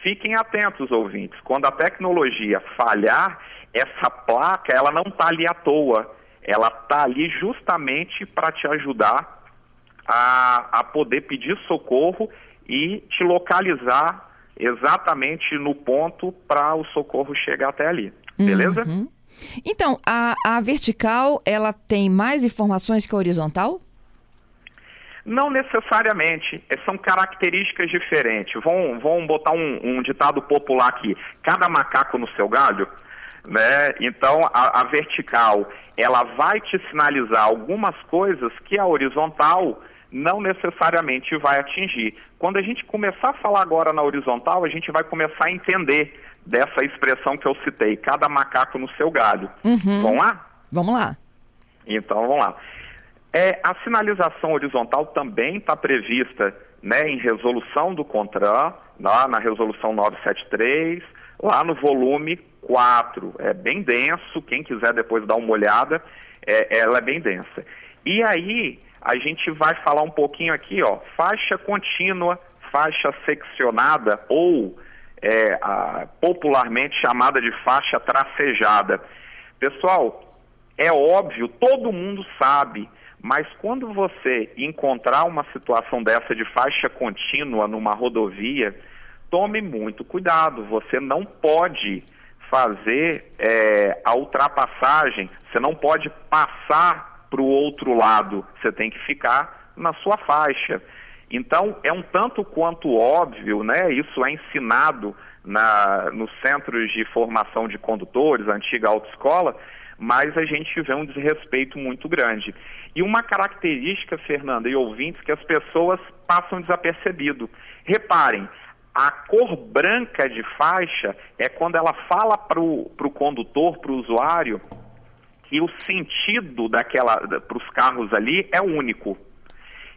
fiquem 0.02 0.34
atentos 0.36 0.90
ouvintes, 0.92 1.38
quando 1.40 1.66
a 1.66 1.72
tecnologia 1.72 2.60
falhar, 2.76 3.40
essa 3.74 4.08
placa 4.08 4.74
ela 4.74 4.92
não 4.92 5.02
está 5.02 5.28
ali 5.28 5.46
à 5.46 5.52
toa, 5.52 6.14
ela 6.40 6.68
está 6.68 7.02
ali 7.02 7.28
justamente 7.28 8.24
para 8.24 8.52
te 8.52 8.68
ajudar 8.68 9.42
a, 10.06 10.78
a 10.78 10.84
poder 10.84 11.22
pedir 11.22 11.58
socorro 11.66 12.30
e 12.68 13.02
te 13.10 13.22
localizar 13.24 14.30
exatamente 14.58 15.56
no 15.58 15.74
ponto 15.74 16.32
para 16.46 16.74
o 16.74 16.84
socorro 16.86 17.34
chegar 17.34 17.70
até 17.70 17.86
ali. 17.86 18.12
Beleza? 18.38 18.84
Uhum. 18.86 19.08
Então, 19.64 19.98
a, 20.06 20.34
a 20.44 20.60
vertical, 20.60 21.42
ela 21.44 21.72
tem 21.72 22.08
mais 22.08 22.44
informações 22.44 23.06
que 23.06 23.14
a 23.14 23.18
horizontal? 23.18 23.80
Não 25.24 25.50
necessariamente, 25.50 26.62
é, 26.70 26.78
são 26.84 26.96
características 26.96 27.90
diferentes. 27.90 28.54
Vamos, 28.62 29.02
vamos 29.02 29.26
botar 29.26 29.52
um, 29.52 29.80
um, 29.82 30.02
ditado 30.02 30.40
popular 30.40 30.88
aqui: 30.88 31.16
cada 31.42 31.68
macaco 31.68 32.16
no 32.16 32.28
seu 32.30 32.48
galho. 32.48 32.88
Né? 33.46 33.94
Então, 34.00 34.48
a, 34.52 34.80
a 34.80 34.84
vertical, 34.84 35.68
ela 35.96 36.22
vai 36.36 36.60
te 36.60 36.80
sinalizar 36.90 37.44
algumas 37.44 37.96
coisas 38.04 38.52
que 38.64 38.78
a 38.78 38.86
horizontal 38.86 39.82
não 40.16 40.40
necessariamente 40.40 41.36
vai 41.36 41.60
atingir. 41.60 42.14
Quando 42.38 42.56
a 42.56 42.62
gente 42.62 42.84
começar 42.84 43.30
a 43.30 43.34
falar 43.34 43.60
agora 43.60 43.92
na 43.92 44.02
horizontal, 44.02 44.64
a 44.64 44.68
gente 44.68 44.90
vai 44.90 45.04
começar 45.04 45.46
a 45.46 45.52
entender 45.52 46.18
dessa 46.46 46.84
expressão 46.84 47.36
que 47.36 47.46
eu 47.46 47.54
citei, 47.64 47.96
cada 47.96 48.28
macaco 48.28 48.78
no 48.78 48.88
seu 48.92 49.10
galho. 49.10 49.50
Uhum. 49.62 50.02
Vamos 50.02 50.22
lá? 50.22 50.46
Vamos 50.72 50.94
lá. 50.94 51.16
Então, 51.86 52.26
vamos 52.26 52.38
lá. 52.44 52.56
É, 53.32 53.60
a 53.62 53.74
sinalização 53.84 54.52
horizontal 54.52 55.06
também 55.06 55.58
está 55.58 55.76
prevista 55.76 56.56
né, 56.82 57.02
em 57.02 57.18
resolução 57.18 57.94
do 57.94 58.04
CONTRAN, 58.04 58.72
lá 58.98 59.28
na 59.28 59.38
resolução 59.38 59.92
973, 59.92 61.02
lá 61.42 61.62
no 61.62 61.74
volume 61.74 62.36
4. 62.62 63.34
É 63.38 63.52
bem 63.52 63.82
denso, 63.82 64.40
quem 64.46 64.62
quiser 64.62 64.94
depois 64.94 65.26
dar 65.26 65.36
uma 65.36 65.50
olhada, 65.50 66.02
é, 66.46 66.78
ela 66.78 66.98
é 66.98 67.00
bem 67.02 67.20
densa. 67.20 67.64
E 68.06 68.22
aí, 68.22 68.78
a 69.00 69.16
gente 69.16 69.50
vai 69.52 69.74
falar 69.82 70.02
um 70.02 70.10
pouquinho 70.10 70.52
aqui, 70.52 70.78
ó, 70.82 70.98
faixa 71.16 71.56
contínua, 71.58 72.38
faixa 72.72 73.14
seccionada 73.24 74.20
ou 74.28 74.78
é, 75.22 75.58
a, 75.62 76.06
popularmente 76.20 76.94
chamada 77.00 77.40
de 77.40 77.52
faixa 77.62 77.98
tracejada. 78.00 79.00
Pessoal, 79.58 80.36
é 80.76 80.92
óbvio, 80.92 81.48
todo 81.48 81.92
mundo 81.92 82.24
sabe, 82.40 82.88
mas 83.22 83.46
quando 83.60 83.92
você 83.92 84.52
encontrar 84.56 85.24
uma 85.24 85.44
situação 85.52 86.02
dessa 86.02 86.34
de 86.34 86.44
faixa 86.52 86.88
contínua 86.88 87.66
numa 87.66 87.92
rodovia, 87.92 88.78
tome 89.30 89.60
muito 89.60 90.04
cuidado. 90.04 90.64
Você 90.66 91.00
não 91.00 91.24
pode 91.24 92.04
fazer 92.50 93.32
é, 93.38 94.00
a 94.04 94.14
ultrapassagem, 94.14 95.28
você 95.50 95.58
não 95.58 95.74
pode 95.74 96.10
passar 96.30 97.15
para 97.30 97.40
o 97.40 97.46
outro 97.46 97.94
lado, 97.94 98.44
você 98.60 98.72
tem 98.72 98.90
que 98.90 98.98
ficar 99.00 99.72
na 99.76 99.92
sua 99.94 100.16
faixa. 100.18 100.82
Então, 101.30 101.76
é 101.82 101.92
um 101.92 102.02
tanto 102.02 102.44
quanto 102.44 102.94
óbvio, 102.94 103.62
né? 103.64 103.92
Isso 103.92 104.24
é 104.24 104.32
ensinado 104.32 105.14
na, 105.44 106.10
nos 106.12 106.30
centros 106.44 106.90
de 106.92 107.04
formação 107.06 107.68
de 107.68 107.78
condutores, 107.78 108.48
a 108.48 108.54
antiga 108.54 108.88
autoescola, 108.88 109.56
mas 109.98 110.36
a 110.36 110.44
gente 110.44 110.80
vê 110.82 110.94
um 110.94 111.04
desrespeito 111.04 111.78
muito 111.78 112.08
grande. 112.08 112.54
E 112.94 113.02
uma 113.02 113.22
característica, 113.22 114.18
Fernanda 114.18 114.68
e 114.68 114.76
ouvintes, 114.76 115.20
que 115.22 115.32
as 115.32 115.42
pessoas 115.44 116.00
passam 116.26 116.60
desapercebido. 116.60 117.48
Reparem, 117.84 118.48
a 118.94 119.10
cor 119.10 119.56
branca 119.56 120.28
de 120.28 120.42
faixa 120.56 121.14
é 121.38 121.48
quando 121.48 121.76
ela 121.76 121.92
fala 122.08 122.38
para 122.38 122.60
o 122.60 123.10
condutor, 123.14 123.78
para 123.78 123.92
o 123.92 123.96
usuário, 123.96 124.60
que 125.48 125.60
o 125.60 125.68
sentido 125.84 126.68
daquela 126.68 127.16
para 127.16 127.56
os 127.56 127.70
carros 127.70 128.12
ali 128.12 128.48
é 128.52 128.60
único. 128.60 129.16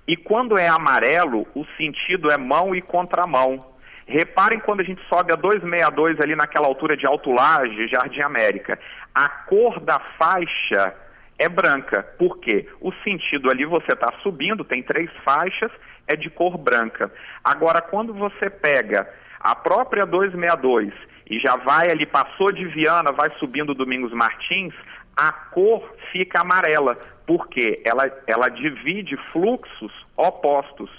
E 0.07 0.15
quando 0.15 0.57
é 0.57 0.67
amarelo, 0.67 1.47
o 1.53 1.65
sentido 1.77 2.31
é 2.31 2.37
mão 2.37 2.73
e 2.75 2.81
contramão. 2.81 3.65
Reparem 4.07 4.59
quando 4.59 4.79
a 4.79 4.83
gente 4.83 5.01
sobe 5.07 5.31
a 5.31 5.35
262 5.35 6.19
ali 6.19 6.35
naquela 6.35 6.65
altura 6.65 6.97
de 6.97 7.05
Alto 7.05 7.31
Laje, 7.31 7.87
Jardim 7.87 8.21
América. 8.21 8.79
A 9.13 9.29
cor 9.29 9.79
da 9.79 9.99
faixa 10.17 10.95
é 11.37 11.47
branca. 11.47 12.01
Por 12.17 12.39
quê? 12.39 12.67
O 12.81 12.91
sentido 13.03 13.51
ali 13.51 13.65
você 13.65 13.93
está 13.93 14.11
subindo, 14.23 14.63
tem 14.63 14.81
três 14.81 15.11
faixas, 15.23 15.71
é 16.07 16.15
de 16.15 16.29
cor 16.29 16.57
branca. 16.57 17.11
Agora, 17.43 17.81
quando 17.81 18.13
você 18.13 18.49
pega 18.49 19.07
a 19.39 19.55
própria 19.55 20.05
262 20.05 20.91
e 21.29 21.39
já 21.39 21.55
vai 21.55 21.91
ali, 21.91 22.05
passou 22.05 22.51
de 22.51 22.65
Viana, 22.65 23.11
vai 23.11 23.29
subindo 23.39 23.75
Domingos 23.75 24.11
Martins, 24.11 24.73
a 25.19 25.33
cor 25.33 25.83
fica 26.13 26.39
amarela, 26.39 26.97
porque 27.27 27.81
ela, 27.85 28.09
ela 28.25 28.47
divide 28.47 29.17
fluxos 29.33 29.91
opostos. 30.15 30.89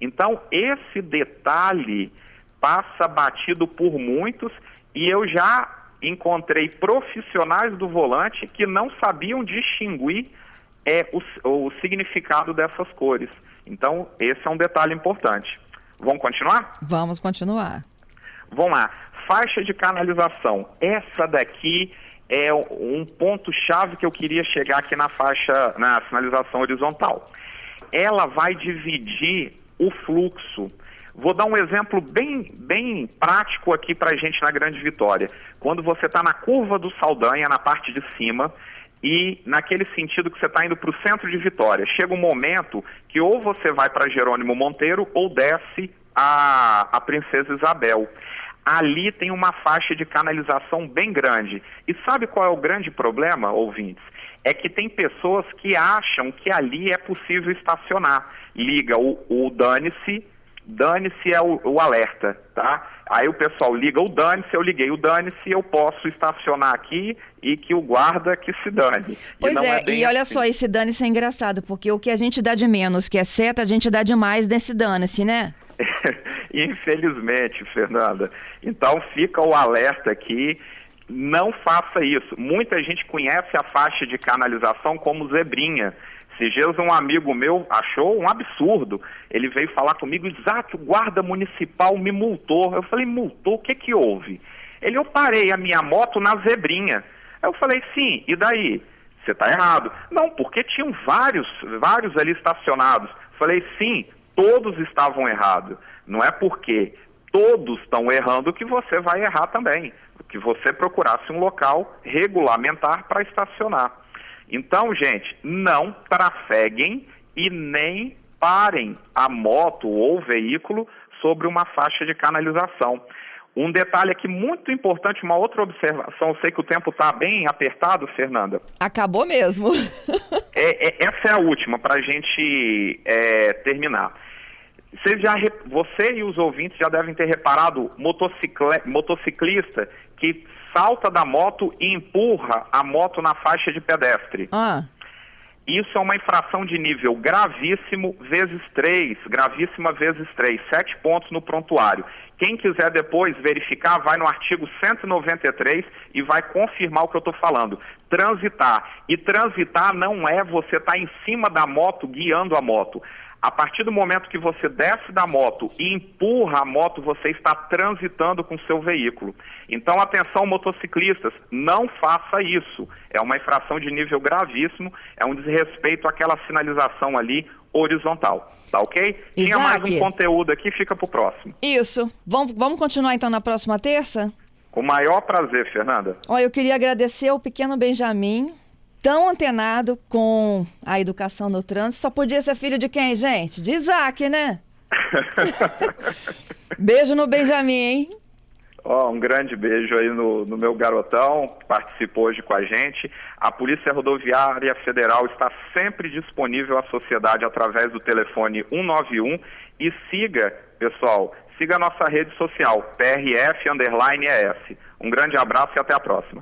Então, 0.00 0.40
esse 0.52 1.02
detalhe 1.02 2.12
passa 2.60 3.08
batido 3.08 3.66
por 3.66 3.98
muitos 3.98 4.52
e 4.94 5.12
eu 5.12 5.26
já 5.26 5.68
encontrei 6.00 6.68
profissionais 6.68 7.76
do 7.76 7.88
volante 7.88 8.46
que 8.46 8.64
não 8.64 8.88
sabiam 9.04 9.42
distinguir 9.42 10.30
é, 10.86 11.04
o, 11.12 11.66
o 11.66 11.72
significado 11.80 12.54
dessas 12.54 12.88
cores. 12.92 13.30
Então, 13.66 14.08
esse 14.20 14.46
é 14.46 14.50
um 14.50 14.56
detalhe 14.56 14.94
importante. 14.94 15.58
Vamos 15.98 16.22
continuar? 16.22 16.74
Vamos 16.80 17.18
continuar. 17.18 17.82
Vamos 18.52 18.78
lá. 18.78 18.88
Faixa 19.26 19.64
de 19.64 19.74
canalização. 19.74 20.68
Essa 20.80 21.26
daqui 21.26 21.92
é 22.28 22.52
um 22.52 23.04
ponto-chave 23.06 23.96
que 23.96 24.04
eu 24.04 24.10
queria 24.10 24.44
chegar 24.44 24.78
aqui 24.78 24.94
na 24.94 25.08
faixa, 25.08 25.74
na 25.78 26.02
sinalização 26.08 26.60
horizontal. 26.60 27.30
Ela 27.90 28.26
vai 28.26 28.54
dividir 28.54 29.52
o 29.78 29.90
fluxo. 29.90 30.68
Vou 31.14 31.32
dar 31.32 31.46
um 31.46 31.56
exemplo 31.56 32.00
bem, 32.00 32.46
bem 32.54 33.06
prático 33.06 33.72
aqui 33.72 33.94
para 33.94 34.14
a 34.14 34.16
gente 34.16 34.40
na 34.42 34.50
Grande 34.50 34.78
Vitória. 34.80 35.28
Quando 35.58 35.82
você 35.82 36.06
está 36.06 36.22
na 36.22 36.34
curva 36.34 36.78
do 36.78 36.92
Saldanha, 37.00 37.48
na 37.48 37.58
parte 37.58 37.92
de 37.92 38.02
cima, 38.16 38.52
e 39.02 39.40
naquele 39.46 39.86
sentido 39.94 40.30
que 40.30 40.38
você 40.38 40.46
está 40.46 40.64
indo 40.66 40.76
para 40.76 40.90
o 40.90 40.94
centro 41.06 41.30
de 41.30 41.36
Vitória, 41.38 41.86
chega 41.86 42.12
um 42.12 42.18
momento 42.18 42.84
que 43.08 43.20
ou 43.20 43.40
você 43.40 43.72
vai 43.72 43.88
para 43.88 44.10
Jerônimo 44.10 44.54
Monteiro 44.54 45.08
ou 45.14 45.28
desce 45.28 45.90
a, 46.14 46.88
a 46.92 47.00
Princesa 47.00 47.52
Isabel 47.52 48.08
ali 48.76 49.10
tem 49.10 49.30
uma 49.30 49.52
faixa 49.52 49.96
de 49.96 50.04
canalização 50.04 50.86
bem 50.86 51.10
grande. 51.10 51.62
E 51.86 51.94
sabe 52.06 52.26
qual 52.26 52.44
é 52.44 52.48
o 52.50 52.56
grande 52.56 52.90
problema, 52.90 53.50
ouvintes? 53.50 54.02
É 54.44 54.52
que 54.52 54.68
tem 54.68 54.88
pessoas 54.88 55.46
que 55.58 55.74
acham 55.74 56.30
que 56.30 56.52
ali 56.52 56.90
é 56.92 56.98
possível 56.98 57.50
estacionar. 57.52 58.28
Liga 58.54 58.98
o, 58.98 59.18
o 59.28 59.50
dane-se, 59.50 60.24
dane-se 60.66 61.32
é 61.32 61.40
o, 61.40 61.60
o, 61.64 61.80
alerta, 61.80 62.38
tá? 62.54 62.86
Aí 63.10 63.26
o 63.26 63.32
pessoal 63.32 63.74
liga 63.74 64.02
o 64.02 64.08
dane-se, 64.08 64.54
eu 64.54 64.60
liguei 64.60 64.90
o 64.90 64.98
dane-se, 64.98 65.50
eu 65.50 65.62
posso 65.62 66.06
estacionar 66.06 66.74
aqui 66.74 67.16
e 67.42 67.56
que 67.56 67.74
o 67.74 67.80
guarda 67.80 68.36
que 68.36 68.52
se 68.62 68.70
dane. 68.70 69.16
Pois 69.40 69.56
e 69.56 69.64
é, 69.64 69.80
é 69.80 69.90
e 69.90 70.04
olha 70.04 70.20
assim. 70.22 70.34
só, 70.34 70.44
esse 70.44 70.68
dane-se 70.68 71.02
é 71.02 71.06
engraçado, 71.06 71.62
porque 71.62 71.90
o 71.90 71.98
que 71.98 72.10
a 72.10 72.16
gente 72.16 72.42
dá 72.42 72.54
de 72.54 72.68
menos, 72.68 73.08
que 73.08 73.16
é 73.16 73.24
seta, 73.24 73.62
a 73.62 73.64
gente 73.64 73.90
dá 73.90 74.02
demais 74.02 74.46
nesse 74.46 74.74
dane-se, 74.74 75.24
né? 75.24 75.54
Infelizmente, 76.52 77.64
Fernanda. 77.72 78.30
Então 78.62 79.00
fica 79.14 79.40
o 79.40 79.54
alerta 79.54 80.10
aqui. 80.10 80.58
Não 81.08 81.52
faça 81.52 82.04
isso. 82.04 82.38
Muita 82.38 82.82
gente 82.82 83.04
conhece 83.06 83.56
a 83.56 83.62
faixa 83.64 84.06
de 84.06 84.18
canalização 84.18 84.96
como 84.96 85.28
zebrinha. 85.28 85.94
Esses 86.34 86.54
dias 86.54 86.78
um 86.78 86.92
amigo 86.92 87.34
meu 87.34 87.66
achou 87.68 88.20
um 88.20 88.28
absurdo. 88.28 89.00
Ele 89.30 89.48
veio 89.48 89.72
falar 89.72 89.94
comigo, 89.94 90.28
Isaac, 90.28 90.74
o 90.76 90.78
guarda 90.78 91.22
municipal 91.22 91.96
me 91.98 92.12
multou. 92.12 92.74
Eu 92.74 92.82
falei, 92.82 93.04
multou? 93.04 93.54
O 93.54 93.58
que 93.58 93.74
que 93.74 93.92
houve? 93.92 94.40
Ele, 94.80 94.96
eu 94.96 95.04
parei 95.04 95.50
a 95.50 95.56
minha 95.56 95.82
moto 95.82 96.20
na 96.20 96.36
zebrinha. 96.36 97.02
Eu 97.42 97.52
falei, 97.54 97.82
sim, 97.94 98.22
e 98.28 98.36
daí? 98.36 98.80
Você 99.24 99.32
está 99.32 99.50
errado. 99.50 99.90
Não, 100.10 100.30
porque 100.30 100.62
tinham 100.64 100.94
vários, 101.04 101.46
vários 101.80 102.16
ali 102.16 102.32
estacionados. 102.32 103.10
Falei, 103.38 103.64
sim, 103.80 104.04
todos 104.36 104.78
estavam 104.78 105.28
errados. 105.28 105.76
Não 106.08 106.20
é 106.20 106.30
porque 106.30 106.94
todos 107.30 107.80
estão 107.82 108.10
errando 108.10 108.52
que 108.52 108.64
você 108.64 108.98
vai 109.00 109.22
errar 109.22 109.46
também. 109.48 109.92
Que 110.28 110.38
você 110.38 110.72
procurasse 110.72 111.30
um 111.30 111.38
local 111.38 111.98
regulamentar 112.02 113.06
para 113.06 113.22
estacionar. 113.22 113.92
Então, 114.50 114.94
gente, 114.94 115.36
não 115.42 115.94
trafeguem 116.08 117.06
e 117.36 117.50
nem 117.50 118.16
parem 118.40 118.96
a 119.14 119.28
moto 119.28 119.88
ou 119.88 120.20
veículo 120.22 120.88
sobre 121.20 121.46
uma 121.46 121.64
faixa 121.66 122.04
de 122.06 122.14
canalização. 122.14 123.00
Um 123.56 123.72
detalhe 123.72 124.12
aqui 124.12 124.28
muito 124.28 124.70
importante, 124.70 125.24
uma 125.24 125.36
outra 125.36 125.62
observação, 125.62 126.28
eu 126.28 126.36
sei 126.36 126.50
que 126.50 126.60
o 126.60 126.64
tempo 126.64 126.90
está 126.90 127.10
bem 127.10 127.44
apertado, 127.48 128.06
Fernanda. 128.08 128.62
Acabou 128.78 129.26
mesmo. 129.26 129.70
É, 130.54 130.88
é, 130.88 130.96
essa 130.98 131.28
é 131.28 131.32
a 131.32 131.38
última 131.38 131.78
para 131.78 131.94
a 131.94 132.00
gente 132.00 133.00
é, 133.04 133.52
terminar. 133.52 134.12
Você, 134.92 135.18
já, 135.18 135.34
você 135.66 136.14
e 136.14 136.22
os 136.22 136.38
ouvintes 136.38 136.78
já 136.78 136.88
devem 136.88 137.14
ter 137.14 137.26
reparado 137.26 137.90
motociclista 137.98 139.88
que 140.16 140.46
salta 140.74 141.10
da 141.10 141.24
moto 141.24 141.74
e 141.78 141.94
empurra 141.94 142.66
a 142.72 142.82
moto 142.82 143.20
na 143.20 143.34
faixa 143.34 143.72
de 143.72 143.80
pedestre. 143.80 144.48
Ah. 144.52 144.84
Isso 145.68 145.98
é 145.98 146.00
uma 146.00 146.16
infração 146.16 146.64
de 146.64 146.78
nível 146.78 147.14
gravíssimo 147.14 148.16
vezes 148.20 148.62
três, 148.74 149.18
gravíssima 149.26 149.92
vezes 149.92 150.26
três, 150.34 150.58
sete 150.72 150.96
pontos 151.02 151.30
no 151.30 151.42
prontuário. 151.42 152.06
Quem 152.38 152.56
quiser 152.56 152.90
depois 152.90 153.36
verificar, 153.36 153.98
vai 153.98 154.16
no 154.16 154.26
artigo 154.26 154.66
193 154.82 155.84
e 156.14 156.22
vai 156.22 156.40
confirmar 156.40 157.04
o 157.04 157.08
que 157.08 157.16
eu 157.16 157.18
estou 157.18 157.34
falando. 157.34 157.78
Transitar. 158.08 159.02
E 159.06 159.18
transitar 159.18 159.92
não 159.92 160.26
é 160.26 160.42
você 160.42 160.76
estar 160.76 160.92
tá 160.92 160.98
em 160.98 161.10
cima 161.26 161.50
da 161.50 161.66
moto 161.66 162.06
guiando 162.06 162.56
a 162.56 162.62
moto. 162.62 163.02
A 163.40 163.52
partir 163.52 163.84
do 163.84 163.92
momento 163.92 164.28
que 164.28 164.38
você 164.38 164.68
desce 164.68 165.12
da 165.12 165.24
moto 165.24 165.70
e 165.78 165.94
empurra 165.94 166.62
a 166.62 166.64
moto, 166.64 167.00
você 167.00 167.30
está 167.30 167.54
transitando 167.54 168.42
com 168.42 168.58
seu 168.60 168.80
veículo. 168.80 169.34
Então, 169.68 170.00
atenção, 170.00 170.44
motociclistas, 170.44 171.32
não 171.50 171.88
faça 172.00 172.42
isso. 172.42 172.88
É 173.10 173.20
uma 173.20 173.36
infração 173.36 173.78
de 173.78 173.92
nível 173.92 174.20
gravíssimo, 174.20 174.92
é 175.16 175.24
um 175.24 175.36
desrespeito 175.36 176.08
àquela 176.08 176.36
sinalização 176.48 177.16
ali 177.16 177.46
horizontal. 177.72 178.52
Tá 178.72 178.80
ok? 178.80 179.02
Isaac. 179.04 179.32
Tinha 179.34 179.58
mais 179.58 179.82
um 179.82 179.98
conteúdo 180.00 180.50
aqui, 180.50 180.70
fica 180.72 180.96
para 180.96 181.04
o 181.04 181.08
próximo. 181.08 181.54
Isso. 181.62 182.10
Vamos, 182.26 182.52
vamos 182.52 182.78
continuar 182.78 183.14
então 183.14 183.30
na 183.30 183.40
próxima 183.40 183.78
terça? 183.78 184.32
Com 184.70 184.80
o 184.80 184.84
maior 184.84 185.20
prazer, 185.20 185.72
Fernanda. 185.72 186.16
Olha, 186.28 186.42
eu 186.42 186.50
queria 186.50 186.74
agradecer 186.74 187.28
ao 187.28 187.38
pequeno 187.38 187.76
Benjamin 187.76 188.52
tão 189.08 189.26
antenado 189.26 189.98
com 190.06 190.66
a 190.84 191.00
educação 191.00 191.48
no 191.48 191.62
trânsito. 191.62 192.02
Só 192.02 192.10
podia 192.10 192.42
ser 192.42 192.54
filho 192.54 192.76
de 192.76 192.90
quem, 192.90 193.16
gente? 193.16 193.62
De 193.62 193.70
Isaac, 193.70 194.28
né? 194.28 194.60
beijo 196.78 197.14
no 197.14 197.26
Benjamin, 197.26 197.72
hein? 197.72 198.10
Oh, 198.84 199.08
um 199.08 199.18
grande 199.18 199.56
beijo 199.56 199.94
aí 199.98 200.10
no, 200.10 200.44
no, 200.44 200.58
meu 200.58 200.74
garotão, 200.74 201.56
que 201.58 201.64
participou 201.64 202.24
hoje 202.24 202.42
com 202.42 202.52
a 202.52 202.62
gente. 202.62 203.10
A 203.38 203.50
Polícia 203.50 203.94
Rodoviária 203.94 204.74
Federal 204.84 205.24
está 205.24 205.50
sempre 205.74 206.10
disponível 206.10 206.76
à 206.76 206.82
sociedade 206.90 207.46
através 207.46 207.90
do 207.90 208.00
telefone 208.00 208.62
191 208.68 209.38
e 209.80 209.90
siga, 210.10 210.54
pessoal, 210.78 211.34
siga 211.56 211.76
a 211.76 211.78
nossa 211.78 212.04
rede 212.10 212.36
social, 212.36 212.82
PRF_ES. 212.98 214.76
Um 215.00 215.08
grande 215.08 215.38
abraço 215.38 215.72
e 215.76 215.80
até 215.80 215.94
a 215.94 216.00
próxima. 216.00 216.36